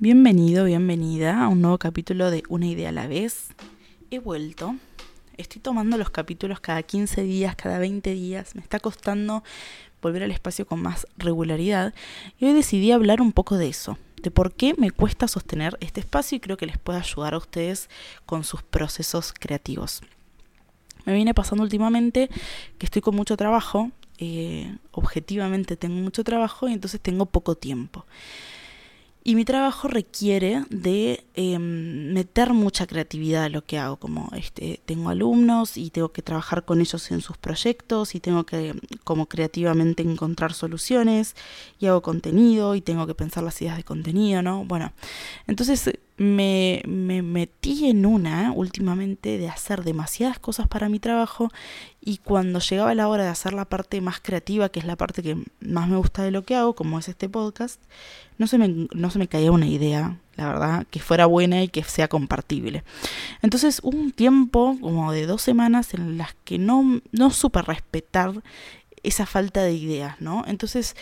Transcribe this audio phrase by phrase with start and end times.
[0.00, 3.48] Bienvenido, bienvenida a un nuevo capítulo de Una idea a la vez.
[4.12, 4.76] He vuelto.
[5.36, 8.54] Estoy tomando los capítulos cada 15 días, cada 20 días.
[8.54, 9.42] Me está costando
[10.00, 11.94] volver al espacio con más regularidad.
[12.38, 15.98] Y hoy decidí hablar un poco de eso, de por qué me cuesta sostener este
[15.98, 17.90] espacio y creo que les puede ayudar a ustedes
[18.24, 20.02] con sus procesos creativos.
[21.06, 22.30] Me viene pasando últimamente
[22.78, 28.06] que estoy con mucho trabajo, eh, objetivamente tengo mucho trabajo y entonces tengo poco tiempo.
[29.28, 34.80] Y mi trabajo requiere de em, meter mucha creatividad a lo que hago, como este,
[34.86, 39.26] tengo alumnos y tengo que trabajar con ellos en sus proyectos y tengo que como
[39.26, 41.36] creativamente encontrar soluciones
[41.78, 44.64] y hago contenido y tengo que pensar las ideas de contenido, ¿no?
[44.64, 44.94] Bueno,
[45.46, 51.48] entonces me, me metí en una últimamente de hacer demasiadas cosas para mi trabajo
[52.00, 55.22] y cuando llegaba la hora de hacer la parte más creativa, que es la parte
[55.22, 57.80] que más me gusta de lo que hago, como es este podcast,
[58.36, 61.68] no se me, no se me caía una idea, la verdad, que fuera buena y
[61.68, 62.82] que sea compartible.
[63.40, 68.42] Entonces hubo un tiempo como de dos semanas en las que no, no supe respetar
[69.04, 70.42] esa falta de ideas, ¿no?
[70.48, 70.96] Entonces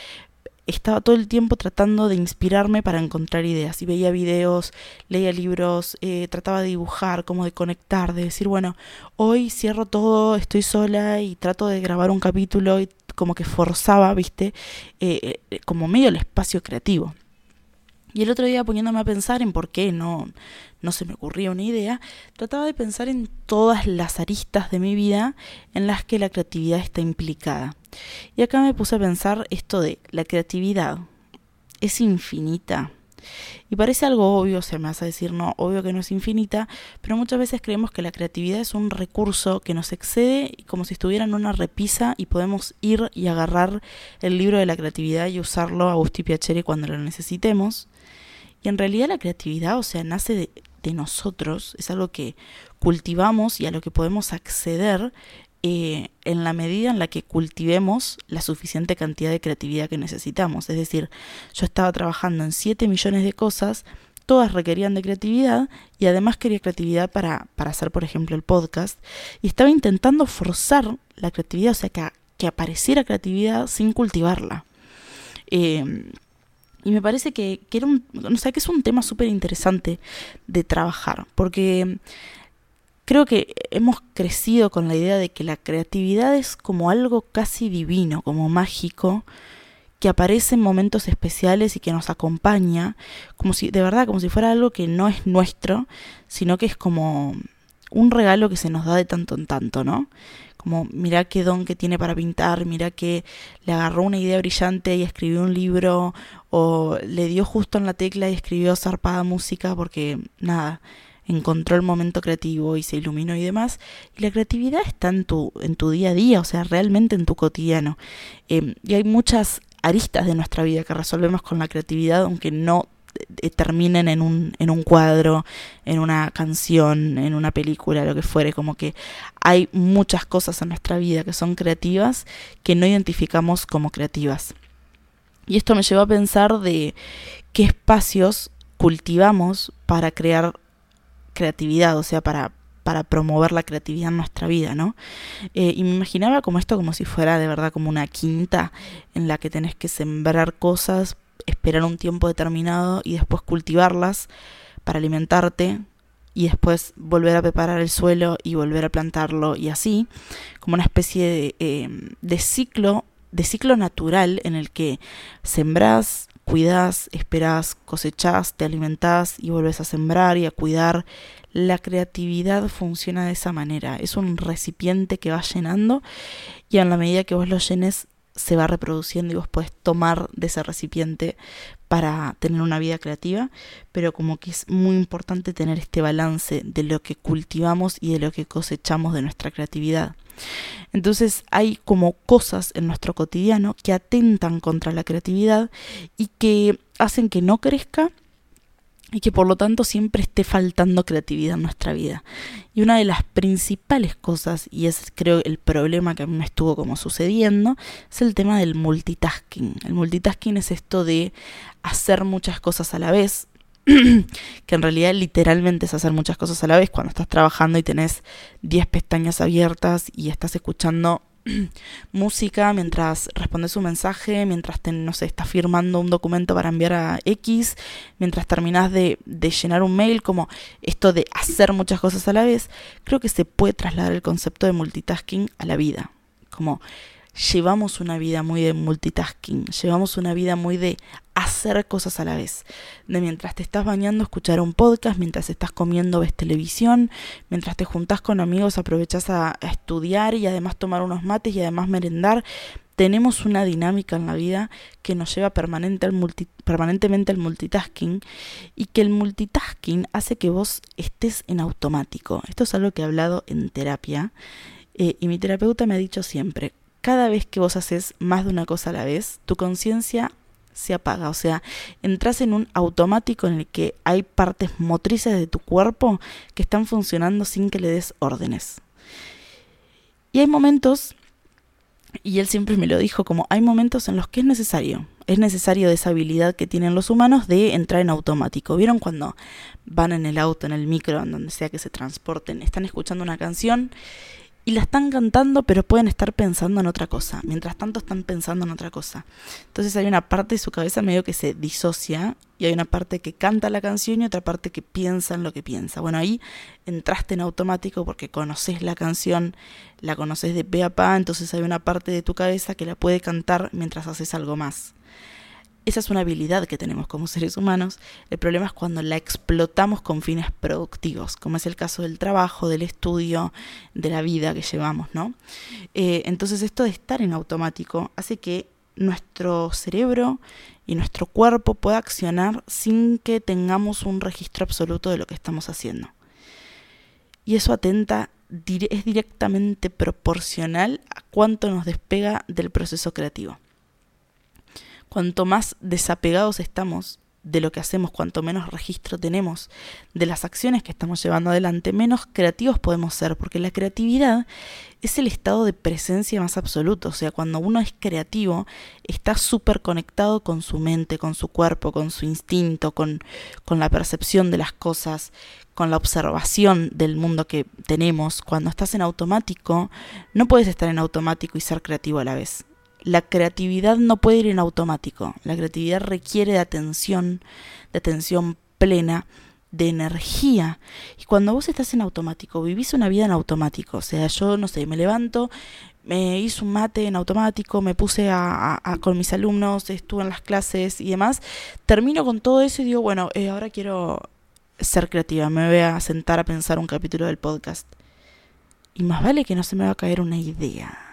[0.67, 3.81] estaba todo el tiempo tratando de inspirarme para encontrar ideas.
[3.83, 4.73] Y veía videos,
[5.09, 8.77] leía libros, eh, trataba de dibujar, como de conectar, de decir, bueno,
[9.17, 14.13] hoy cierro todo, estoy sola y trato de grabar un capítulo y como que forzaba,
[14.15, 14.53] viste,
[15.01, 17.15] eh, eh, como medio el espacio creativo.
[18.17, 20.31] Y el otro día poniéndome a pensar en por qué no,
[20.81, 22.01] no se me ocurría una idea,
[22.35, 25.37] trataba de pensar en todas las aristas de mi vida
[25.75, 27.77] en las que la creatividad está implicada.
[28.35, 31.01] Y acá me puse a pensar esto de la creatividad
[31.83, 32.91] es infinita.
[33.69, 36.69] Y parece algo obvio, se me hace decir no, obvio que no es infinita,
[37.03, 40.95] pero muchas veces creemos que la creatividad es un recurso que nos excede como si
[40.95, 43.83] estuviera en una repisa y podemos ir y agarrar
[44.23, 47.89] el libro de la creatividad y usarlo a gusto y piacere cuando lo necesitemos.
[48.67, 50.51] Y en realidad la creatividad, o sea, nace
[50.83, 52.35] de, nosotros, es algo que
[52.81, 55.13] cultivamos y a lo que podemos acceder
[55.63, 60.69] eh, en la medida en la que cultivemos la suficiente cantidad de creatividad que necesitamos.
[60.69, 61.11] Es decir,
[61.55, 63.85] yo estaba trabajando en 7 millones de cosas,
[64.27, 65.69] todas requerían de creatividad
[66.01, 68.99] y además quería creatividad para, para hacer, por ejemplo, el podcast.
[69.43, 74.65] Y estaba intentando forzar la creatividad, o sea, que, que apareciera creatividad sin cultivarla.
[75.53, 76.11] Eh,
[76.87, 79.99] y me parece que, que, era un, o sea, que es un tema súper interesante
[80.47, 81.99] de trabajar, porque
[83.05, 87.69] creo que hemos crecido con la idea de que la creatividad es como algo casi
[87.69, 89.25] divino, como mágico,
[89.99, 92.97] que aparece en momentos especiales y que nos acompaña,
[93.37, 95.89] como si, de verdad, como si fuera algo que no es nuestro,
[96.29, 97.35] sino que es como
[97.91, 100.07] un regalo que se nos da de tanto en tanto, ¿no?
[100.67, 103.25] Como mira qué don que tiene para pintar, mira que
[103.65, 106.13] le agarró una idea brillante y escribió un libro,
[106.51, 110.81] o le dio justo en la tecla y escribió zarpada música porque nada,
[111.25, 113.79] encontró el momento creativo y se iluminó y demás.
[114.17, 117.27] Y la creatividad está en tu, en tu día a día, o sea, realmente en
[117.27, 117.97] tu cotidiano.
[118.49, 122.89] Em, y hay muchas aristas de nuestra vida que resolvemos con la creatividad, aunque no
[123.55, 125.45] terminen en un, en un cuadro,
[125.85, 128.95] en una canción, en una película, lo que fuere, como que
[129.41, 132.27] hay muchas cosas en nuestra vida que son creativas
[132.63, 134.55] que no identificamos como creativas.
[135.47, 136.95] Y esto me llevó a pensar de
[137.53, 140.53] qué espacios cultivamos para crear
[141.33, 142.53] creatividad, o sea, para,
[142.83, 144.97] para promover la creatividad en nuestra vida, ¿no?
[145.55, 148.73] Eh, y me imaginaba como esto como si fuera de verdad como una quinta
[149.15, 151.17] en la que tenés que sembrar cosas
[151.47, 154.29] esperar un tiempo determinado y después cultivarlas
[154.85, 155.81] para alimentarte
[156.35, 160.07] y después volver a preparar el suelo y volver a plantarlo y así,
[160.61, 165.01] como una especie de, em, de ciclo, de ciclo natural en el que
[165.43, 171.05] sembrás, cuidas, esperás, cosechás, te alimentás y vuelves a sembrar y a cuidar.
[171.53, 173.97] La creatividad funciona de esa manera.
[173.97, 176.03] Es un recipiente que va llenando
[176.69, 180.29] y en la medida que vos lo llenes se va reproduciendo y vos puedes tomar
[180.33, 181.37] de ese recipiente
[181.89, 183.51] para tener una vida creativa,
[183.93, 188.21] pero como que es muy importante tener este balance de lo que cultivamos y de
[188.21, 190.17] lo que cosechamos de nuestra creatividad.
[190.93, 195.71] Entonces hay como cosas en nuestro cotidiano que atentan contra la creatividad
[196.17, 198.11] y que hacen que no crezca
[199.13, 202.25] y que por lo tanto siempre esté faltando creatividad en nuestra vida.
[202.75, 206.45] Y una de las principales cosas, y es creo el problema que a mí me
[206.45, 207.77] estuvo como sucediendo,
[208.11, 209.77] es el tema del multitasking.
[209.85, 211.33] El multitasking es esto de
[211.83, 213.47] hacer muchas cosas a la vez,
[213.85, 217.85] que en realidad literalmente es hacer muchas cosas a la vez cuando estás trabajando y
[217.85, 218.25] tenés
[218.63, 221.23] 10 pestañas abiertas y estás escuchando
[222.13, 226.93] música mientras respondes un mensaje, mientras te, no sé, estás firmando un documento para enviar
[226.93, 227.77] a X,
[228.19, 230.49] mientras terminas de, de llenar un mail, como
[230.83, 232.71] esto de hacer muchas cosas a la vez,
[233.05, 236.11] creo que se puede trasladar el concepto de multitasking a la vida.
[236.51, 236.81] Como
[237.37, 240.97] llevamos una vida muy de multitasking, llevamos una vida muy de
[241.35, 242.65] hacer cosas a la vez.
[243.07, 247.11] De mientras te estás bañando, escuchar un podcast, mientras estás comiendo, ves televisión,
[247.51, 251.89] mientras te juntas con amigos, aprovechas a, estudiar y además tomar unos mates y además
[251.89, 252.43] merendar.
[252.97, 254.71] Tenemos una dinámica en la vida
[255.03, 256.07] que nos lleva permanentemente
[257.33, 258.21] al multitasking
[258.75, 262.43] y que el multitasking hace que vos estés en automático.
[262.49, 264.33] Esto es algo que he hablado en terapia
[264.95, 266.73] eh, y mi terapeuta me ha dicho siempre,
[267.07, 270.33] cada vez que vos haces más de una cosa a la vez, tu conciencia
[270.75, 271.31] se apaga.
[271.31, 271.63] O sea,
[272.03, 276.21] entras en un automático en el que hay partes motrices de tu cuerpo
[276.55, 278.81] que están funcionando sin que le des órdenes.
[280.33, 281.15] Y hay momentos,
[282.25, 285.07] y él siempre me lo dijo, como hay momentos en los que es necesario.
[285.29, 288.75] Es necesario esa habilidad que tienen los humanos de entrar en automático.
[288.75, 289.37] ¿Vieron cuando
[289.85, 293.23] van en el auto, en el micro, en donde sea que se transporten, están escuchando
[293.23, 293.93] una canción
[294.69, 297.41] y la están cantando, pero pueden estar pensando en otra cosa.
[297.45, 299.25] Mientras tanto están pensando en otra cosa.
[299.69, 303.21] Entonces hay una parte de su cabeza medio que se disocia y hay una parte
[303.21, 306.01] que canta la canción y otra parte que piensa en lo que piensa.
[306.01, 306.41] Bueno, ahí
[306.85, 309.55] entraste en automático porque conoces la canción,
[310.01, 312.97] la conoces de pe a pa, entonces hay una parte de tu cabeza que la
[312.97, 314.95] puede cantar mientras haces algo más.
[315.87, 318.01] Esa es una habilidad que tenemos como seres humanos.
[318.29, 322.69] El problema es cuando la explotamos con fines productivos, como es el caso del trabajo,
[322.69, 323.53] del estudio,
[323.95, 325.33] de la vida que llevamos, ¿no?
[325.95, 330.41] Eh, entonces esto de estar en automático hace que nuestro cerebro
[330.89, 335.69] y nuestro cuerpo pueda accionar sin que tengamos un registro absoluto de lo que estamos
[335.69, 336.09] haciendo.
[337.45, 338.31] Y eso atenta,
[338.91, 343.59] es directamente proporcional a cuánto nos despega del proceso creativo.
[345.09, 349.71] Cuanto más desapegados estamos de lo que hacemos, cuanto menos registro tenemos
[350.15, 354.49] de las acciones que estamos llevando adelante, menos creativos podemos ser, porque la creatividad
[355.01, 358.67] es el estado de presencia más absoluto, o sea, cuando uno es creativo,
[359.05, 363.21] está súper conectado con su mente, con su cuerpo, con su instinto, con,
[363.65, 365.33] con la percepción de las cosas,
[365.75, 368.43] con la observación del mundo que tenemos.
[368.43, 369.89] Cuando estás en automático,
[370.35, 372.66] no puedes estar en automático y ser creativo a la vez
[373.07, 375.33] la creatividad no puede ir en automático.
[375.45, 377.41] La creatividad requiere de atención,
[377.93, 379.27] de atención plena,
[379.71, 380.81] de energía.
[381.17, 383.99] Y cuando vos estás en automático, vivís una vida en automático.
[383.99, 385.53] O sea, yo no sé, me levanto,
[386.03, 390.41] me hice un mate en automático, me puse a, con mis alumnos, estuve en las
[390.41, 391.43] clases y demás.
[391.87, 394.21] Termino con todo eso y digo, bueno, eh, ahora quiero
[394.81, 397.87] ser creativa, me voy a sentar a pensar un capítulo del podcast.
[398.95, 401.06] Y más vale que no se me va a caer una idea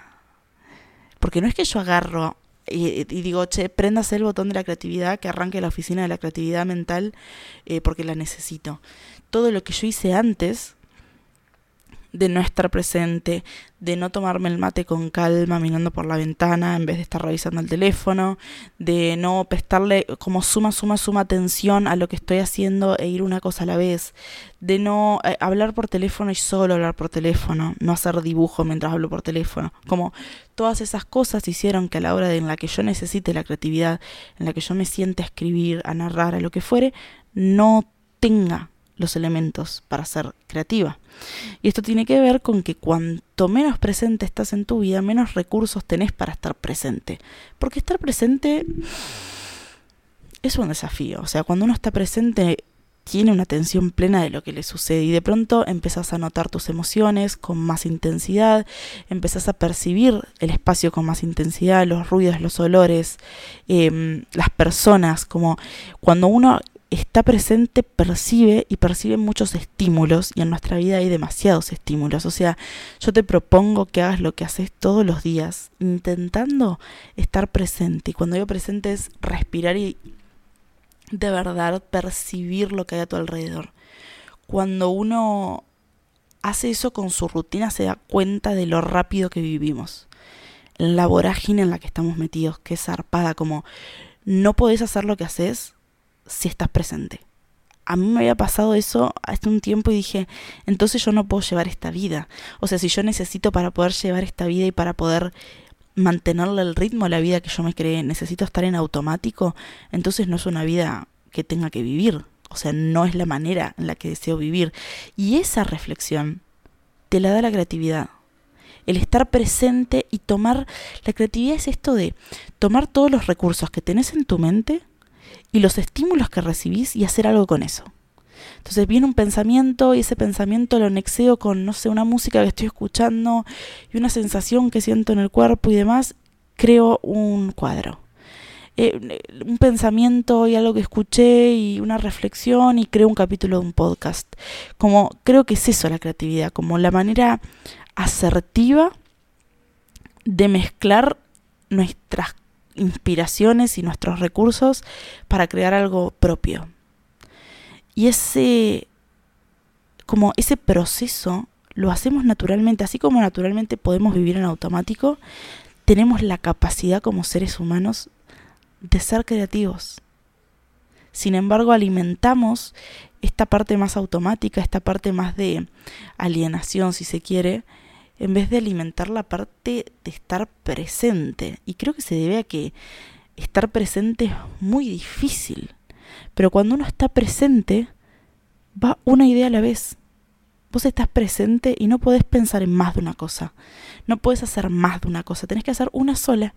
[1.24, 2.36] porque no es que yo agarro
[2.68, 6.18] y, digo, che, préndase el botón de la creatividad, que arranque la oficina de la
[6.18, 7.14] creatividad mental,
[7.66, 8.82] eh, porque la necesito.
[9.30, 10.76] Todo lo que yo hice antes
[12.14, 13.44] de no estar presente,
[13.80, 17.22] de no tomarme el mate con calma mirando por la ventana en vez de estar
[17.22, 18.38] revisando el teléfono,
[18.78, 23.24] de no prestarle como suma, suma, suma atención a lo que estoy haciendo e ir
[23.24, 24.14] una cosa a la vez,
[24.60, 28.94] de no eh, hablar por teléfono y solo hablar por teléfono, no hacer dibujo mientras
[28.94, 30.14] hablo por teléfono, como
[30.56, 34.00] todas esas cosas hicieron que a la hora en la que yo necesite la creatividad,
[34.38, 36.94] en la que yo me siente a escribir, a narrar, a lo que fuere,
[37.34, 41.00] no tenga los elementos para ser creativa.
[41.62, 45.34] Y esto tiene que ver con que cuanto menos presente estás en tu vida, menos
[45.34, 47.20] recursos tenés para estar presente.
[47.60, 48.66] Porque estar presente
[50.42, 51.22] es un desafío.
[51.22, 52.64] O sea, cuando uno está presente
[53.04, 56.50] tiene una atención plena de lo que le sucede y de pronto empezás a notar
[56.50, 58.66] tus emociones con más intensidad,
[59.10, 63.18] empezás a percibir el espacio con más intensidad, los ruidos, los olores,
[63.68, 65.58] em, las personas, como
[66.00, 66.62] cuando uno
[66.94, 72.26] está presente, percibe y percibe muchos estímulos y en nuestra vida hay demasiados estímulos.
[72.26, 72.58] O sea,
[73.00, 76.80] yo te propongo que hagas lo que haces todos los días, intentando
[77.16, 78.12] estar presente.
[78.12, 79.98] Y cuando digo presente es respirar y
[81.12, 83.72] de verdad percibir lo que hay a tu alrededor.
[84.48, 85.64] Cuando uno
[86.42, 90.08] hace eso con su rutina se da cuenta de lo rápido que vivimos.
[90.78, 93.64] La vorágine en la que estamos metidos, que es zarpada, como
[94.26, 95.74] no podés hacer lo que haces
[96.26, 97.22] si estás presente.
[97.86, 100.28] A mí me había pasado eso hace un tiempo y dije,
[100.66, 102.30] entonces yo no puedo llevar esta vida.
[102.62, 105.34] O sea, si yo necesito para poder llevar esta vida y para poder
[105.96, 109.56] mantenerle el ritmo a la vida que yo me creé, necesito estar en automático,
[109.92, 112.26] entonces no es una vida que tenga que vivir.
[112.50, 114.74] O sea, no es la manera en la que deseo vivir.
[115.18, 116.42] Y esa reflexión
[117.10, 118.10] te la da la creatividad.
[118.86, 120.68] el estar presente y tomar,
[121.06, 122.16] la creatividad es esto de
[122.60, 124.84] tomar todos los recursos que tenés en tu mente
[125.52, 127.84] y los estímulos que recibís y hacer algo con eso.
[128.58, 132.48] Entonces viene un pensamiento y ese pensamiento lo nexeo con, no sé, una música que
[132.48, 133.46] estoy escuchando
[133.92, 136.16] y una sensación que siento en el cuerpo y demás,
[136.56, 138.00] creo un cuadro.
[138.76, 143.66] Eh, un pensamiento y algo que escuché y una reflexión y creo un capítulo de
[143.66, 144.28] un podcast.
[144.78, 147.40] Como creo que es eso la creatividad, como la manera
[147.96, 148.92] asertiva
[150.26, 151.18] de mezclar
[151.70, 152.36] nuestras
[152.76, 154.84] inspiraciones y nuestros recursos
[155.28, 156.68] para crear algo propio.
[157.96, 158.88] Y ese
[160.06, 165.18] como ese proceso lo hacemos naturalmente, así como naturalmente podemos vivir en automático,
[165.86, 168.10] tenemos la capacidad como seres humanos
[168.82, 170.02] de ser creativos.
[171.12, 172.76] Sin embargo, alimentamos
[173.22, 175.68] esta parte más automática, esta parte más de
[176.18, 177.64] alienación, si se quiere,
[178.20, 181.60] en vez de alimentar la parte de estar presente.
[181.66, 182.74] Y creo que se debe a que
[183.36, 185.74] estar presente es muy difícil.
[186.34, 187.88] Pero cuando uno está presente,
[188.82, 189.98] va una idea a la vez.
[190.72, 193.54] Vos estás presente y no podés pensar en más de una cosa.
[194.08, 195.48] No puedes hacer más de una cosa.
[195.48, 196.56] Tenés que hacer una sola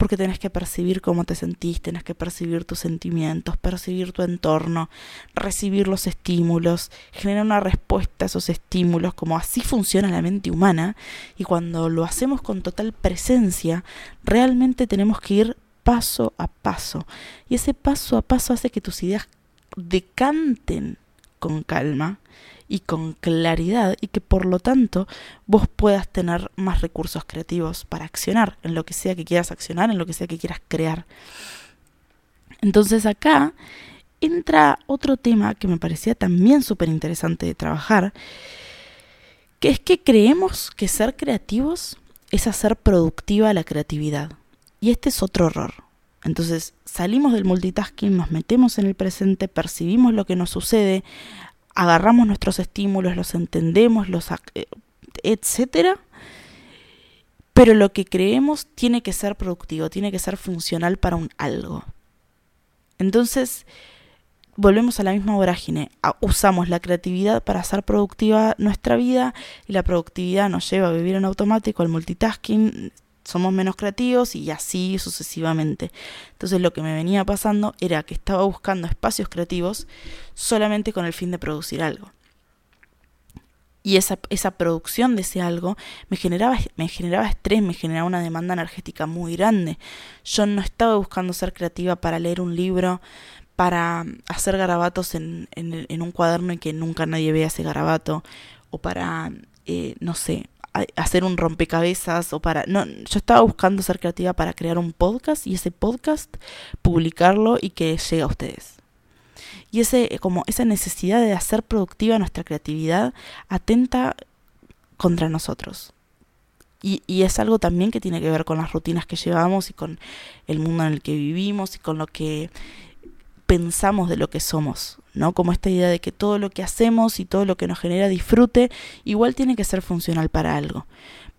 [0.00, 4.88] porque tenés que percibir cómo te sentís, tenés que percibir tus sentimientos, percibir tu entorno,
[5.34, 10.96] recibir los estímulos, generar una respuesta a esos estímulos, como así funciona la mente humana,
[11.36, 13.84] y cuando lo hacemos con total presencia,
[14.24, 17.06] realmente tenemos que ir paso a paso,
[17.50, 19.28] y ese paso a paso hace que tus ideas
[19.76, 20.96] decanten
[21.40, 22.20] con calma
[22.68, 25.08] y con claridad y que por lo tanto
[25.46, 29.90] vos puedas tener más recursos creativos para accionar en lo que sea que quieras accionar,
[29.90, 31.04] en lo que sea que quieras crear.
[32.60, 33.54] Entonces acá
[34.20, 38.12] entra otro tema que me parecía también súper interesante de trabajar,
[39.58, 41.98] que es que creemos que ser creativos
[42.30, 44.32] es hacer productiva la creatividad.
[44.80, 45.74] Y este es otro error.
[46.22, 51.04] Entonces salimos del multitasking, nos metemos en el presente, percibimos lo que nos sucede,
[51.74, 54.66] agarramos nuestros estímulos, los entendemos, los eh,
[55.22, 56.00] etcétera,
[57.52, 61.84] pero lo que creemos tiene que ser productivo, tiene que ser funcional para un algo.
[62.98, 63.66] Entonces,
[64.56, 65.90] volvemos a la misma vorágine.
[66.20, 69.32] Usamos la creatividad para hacer productiva nuestra vida
[69.66, 72.92] y la productividad nos lleva a vivir en automático, al multitasking,
[73.30, 75.90] somos menos creativos y así sucesivamente.
[76.32, 79.86] Entonces lo que me venía pasando era que estaba buscando espacios creativos
[80.34, 82.12] solamente con el fin de producir algo.
[83.82, 85.76] Y esa, esa producción de ese algo
[86.10, 89.78] me generaba, me generaba estrés, me generaba una demanda energética muy grande.
[90.22, 93.00] Yo no estaba buscando ser creativa para leer un libro,
[93.56, 98.24] para hacer garabatos en, en, un cuaderno y que nunca nadie vea ese garabato,
[98.70, 99.30] o para,
[99.66, 100.46] eh, no sé,
[100.96, 102.64] hacer un rompecabezas o para...
[102.66, 106.34] No, yo estaba buscando ser creativa para crear un podcast y ese podcast
[106.82, 108.74] publicarlo y que llegue a ustedes.
[109.70, 113.14] Y ese, como esa necesidad de hacer productiva nuestra creatividad
[113.48, 114.16] atenta
[114.96, 115.92] contra nosotros.
[116.82, 119.74] Y, y, es algo también que tiene que ver con las rutinas que llevamos y
[119.74, 120.00] con
[120.46, 122.50] el mundo en el que vivimos y con lo que
[123.50, 125.32] pensamos de lo que somos, ¿no?
[125.32, 128.06] Como esta idea de que todo lo que hacemos y todo lo que nos genera
[128.06, 128.70] disfrute
[129.02, 130.86] igual tiene que ser funcional para algo,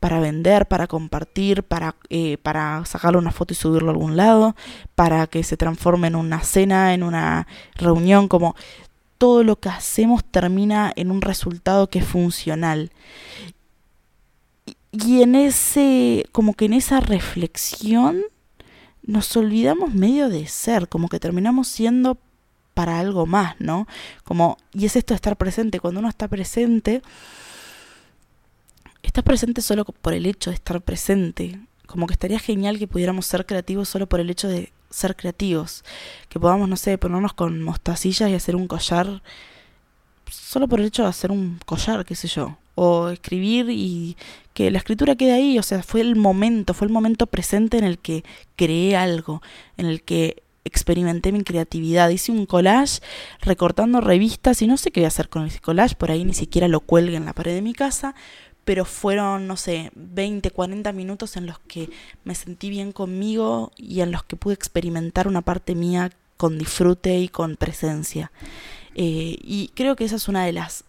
[0.02, 4.58] para vender, para compartir, para, eh, para sacarle una foto y subirlo a algún lado,
[4.94, 8.58] para que se transforme en una cena, en una reunión, como
[9.18, 12.92] todo lo que hacemos termina en un resultado que es funcional.
[14.92, 18.22] Y en ese, como que en esa reflexión,
[19.04, 22.18] nos olvidamos medio de ser, como que terminamos siendo
[22.74, 23.88] para algo más, ¿no?
[24.24, 25.80] Como, y es esto de estar presente.
[25.80, 27.02] Cuando uno está presente,
[29.04, 31.60] estás presente solo por el hecho de estar presente.
[31.86, 35.84] Como que estaría genial que pudiéramos ser creativos solo por el hecho de ser creativos.
[36.30, 39.22] Que podamos, no sé, ponernos con mostacillas y hacer un collar.
[40.32, 44.18] Solo por el hecho de hacer un collar, qué sé yo o escribir y
[44.54, 47.84] que la escritura quede ahí, o sea, fue el momento, fue el momento presente en
[47.84, 48.24] el que
[48.56, 49.42] creé algo,
[49.78, 53.00] en el que experimenté mi creatividad, hice un collage
[53.42, 56.34] recortando revistas y no sé qué voy a hacer con ese collage, por ahí ni
[56.34, 58.16] siquiera lo cuelgue en la pared de mi casa,
[58.64, 61.90] pero fueron, no sé, 20, 40 minutos en los que
[62.24, 67.20] me sentí bien conmigo y en los que pude experimentar una parte mía con disfrute
[67.20, 68.32] y con presencia.
[68.96, 70.84] Eh, y creo que esa es una de las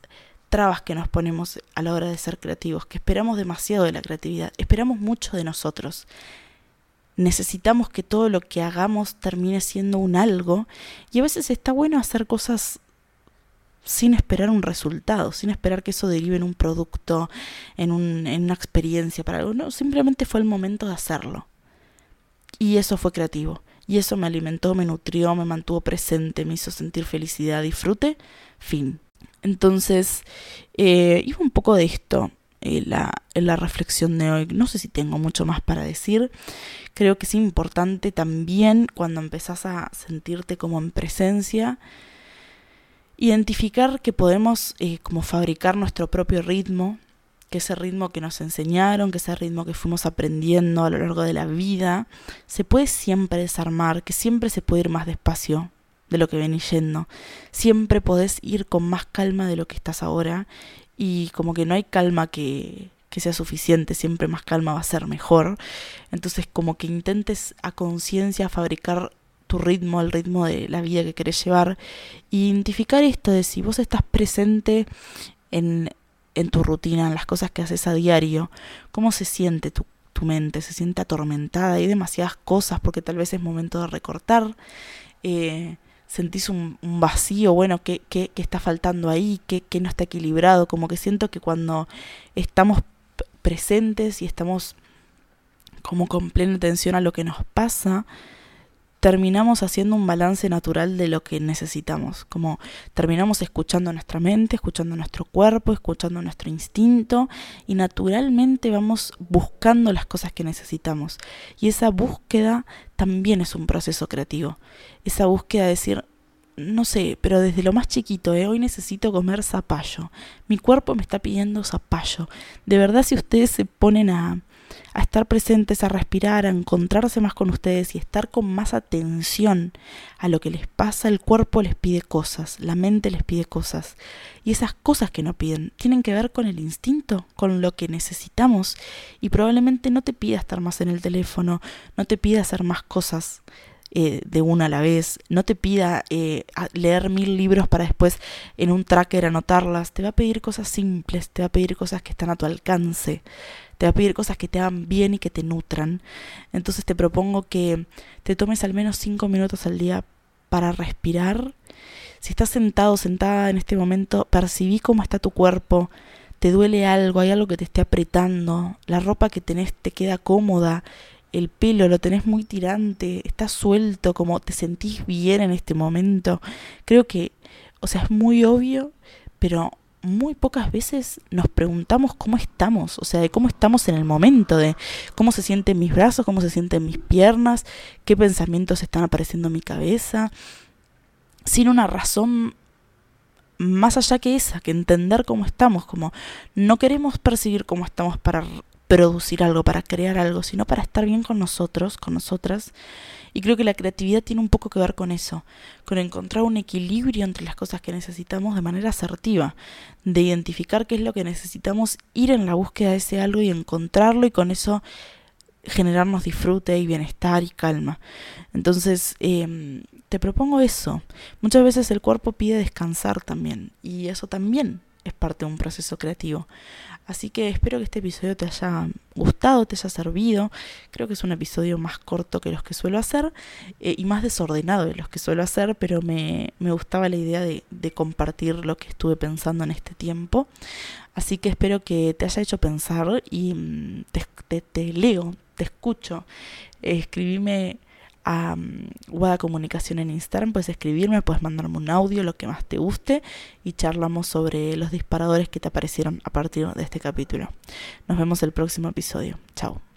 [0.49, 4.03] trabas que nos ponemos a la hora de ser creativos, que esperamos demasiado de la
[4.03, 6.07] creatividad, esperamos mucho de nosotros.
[7.17, 10.67] Necesitamos que todo lo que hagamos termine siendo un algo
[11.11, 12.81] y a veces está bueno hacer cosas
[13.85, 17.31] sin esperar un resultado, sin esperar que eso derive en un producto,
[17.77, 19.71] en, un, en una experiencia para algo.
[19.71, 21.47] Simplemente fue el momento de hacerlo.
[22.59, 23.63] Y eso fue creativo.
[23.87, 28.17] Y eso me alimentó, me nutrió, me mantuvo presente, me hizo sentir felicidad, disfrute,
[28.59, 29.01] fin.
[29.43, 30.23] Entonces,
[30.77, 34.47] eh, iba un poco de esto en la, en la reflexión de hoy.
[34.47, 36.31] No sé si tengo mucho más para decir.
[36.95, 41.79] Creo que es importante también cuando empezás a sentirte como en presencia,
[43.17, 46.99] identificar que podemos eh, como fabricar nuestro propio ritmo,
[47.53, 51.23] que ese ritmo que nos enseñaron, que ese ritmo que fuimos aprendiendo a lo largo
[51.23, 52.09] de la vida,
[52.47, 55.71] se puede siempre desarmar, que siempre se puede ir más despacio
[56.11, 57.07] de lo que venís yendo.
[57.53, 60.47] Siempre podés ir con más calma de lo que estás ahora
[60.97, 64.85] y como que no hay calma que, que sea suficiente, siempre más calma va a
[64.85, 65.59] ser mejor.
[66.11, 69.13] Entonces como que intentes a conciencia fabricar
[69.47, 71.77] tu ritmo, el ritmo de la vida que querés llevar.
[72.31, 74.87] identificar esto de si vos estás presente
[75.51, 75.91] en,
[76.35, 78.51] en tu rutina, en las cosas que haces a diario,
[78.91, 83.33] cómo se siente tu, tu mente, se siente atormentada, hay demasiadas cosas porque tal vez
[83.33, 84.57] es momento de recortar.
[85.23, 89.41] Eh, sentís un, vacío, bueno, ¿qué, qué, qué está faltando ahí?
[89.47, 90.67] ¿Qué, ¿Qué, no está equilibrado?
[90.67, 91.89] Como que siento que cuando
[92.35, 92.81] estamos
[93.41, 94.77] presentes y estamos
[95.83, 98.07] como con plena atención a lo que nos pasa,
[99.03, 102.61] terminamos haciendo un balance natural de lo que necesitamos, como
[102.95, 107.29] terminamos escuchando nuestra mente, escuchando nuestro cuerpo, escuchando nuestro instinto
[107.67, 111.19] y naturalmente vamos buscando las cosas que necesitamos.
[111.59, 114.57] Y esa búsqueda también es un proceso creativo.
[115.05, 116.05] Esa búsqueda de decir,
[116.55, 118.47] no sé, pero desde lo más chiquito, ¿eh?
[118.47, 120.13] hoy necesito comer zapallo.
[120.47, 122.29] Mi cuerpo me está pidiendo zapallo.
[122.67, 124.43] De verdad, si ustedes se ponen a,
[124.95, 129.73] a estar presentes, a respirar, a encontrarse más con ustedes y estar con más atención
[130.19, 133.97] a lo que les pasa, el cuerpo les pide cosas, la mente les pide cosas.
[134.45, 137.89] Y esas cosas que no piden tienen que ver con el instinto, con lo que
[137.89, 138.77] necesitamos.
[139.21, 141.61] Y probablemente no te pida estar más en el teléfono,
[141.97, 143.43] no te pida hacer más cosas.
[143.95, 148.21] Eh, de una a la vez, no te pida eh, leer mil libros para después
[148.57, 152.01] en un tracker anotarlas, te va a pedir cosas simples, te va a pedir cosas
[152.01, 153.21] que están a tu alcance,
[153.83, 156.03] te va a pedir cosas que te hagan bien y que te nutran.
[156.53, 157.87] Entonces te propongo que
[158.23, 160.05] te tomes al menos cinco minutos al día
[160.51, 161.53] para respirar.
[162.21, 165.91] Si estás sentado, sentada en este momento, percibí cómo está tu cuerpo,
[166.39, 170.17] te duele algo, hay algo que te esté apretando, la ropa que tenés te queda
[170.17, 170.85] cómoda,
[171.33, 176.41] el pelo lo tenés muy tirante, estás suelto, como te sentís bien en este momento.
[176.85, 177.33] Creo que,
[177.81, 178.93] o sea, es muy obvio,
[179.41, 184.05] pero muy pocas veces nos preguntamos cómo estamos, o sea, de cómo estamos en el
[184.05, 184.77] momento, de
[185.15, 187.65] cómo se sienten mis brazos, cómo se sienten mis piernas,
[188.05, 190.33] qué pensamientos están apareciendo en mi cabeza,
[191.45, 192.55] sin una razón
[193.59, 196.13] más allá que esa, que entender cómo estamos, como
[196.55, 198.45] no queremos percibir cómo estamos para
[198.93, 202.75] producir algo, para crear algo, sino para estar bien con nosotros, con nosotras.
[203.33, 205.47] Y creo que la creatividad tiene un poco que ver con eso,
[205.87, 209.57] con encontrar un equilibrio entre las cosas que necesitamos de manera asertiva,
[210.05, 213.49] de identificar qué es lo que necesitamos, ir en la búsqueda de ese algo y
[213.49, 214.83] encontrarlo y con eso
[215.65, 217.99] generarnos disfrute y bienestar y calma.
[218.53, 221.01] Entonces, eh, te propongo eso.
[221.41, 225.97] Muchas veces el cuerpo pide descansar también y eso también es parte de un proceso
[225.97, 226.47] creativo.
[227.07, 230.53] Así que espero que este episodio te haya gustado, te haya servido.
[230.93, 233.33] Creo que es un episodio más corto que los que suelo hacer
[233.81, 237.41] eh, y más desordenado de los que suelo hacer, pero me, me gustaba la idea
[237.41, 237.63] de,
[237.95, 240.47] compartir lo que estuve pensando en este tiempo.
[241.15, 245.65] Así que espero que te haya hecho pensar y mm, te, te, te leo, te
[245.65, 246.25] escucho.
[246.81, 247.79] escribime
[248.25, 252.79] a um, Comunicación en Instagram, puedes escribirme, puedes mandarme un audio, lo que más te
[252.79, 253.23] guste,
[253.65, 257.49] y charlamos sobre los disparadores que te aparecieron a partir de este capítulo.
[258.09, 259.39] Nos vemos el próximo episodio.
[259.55, 259.92] Chao.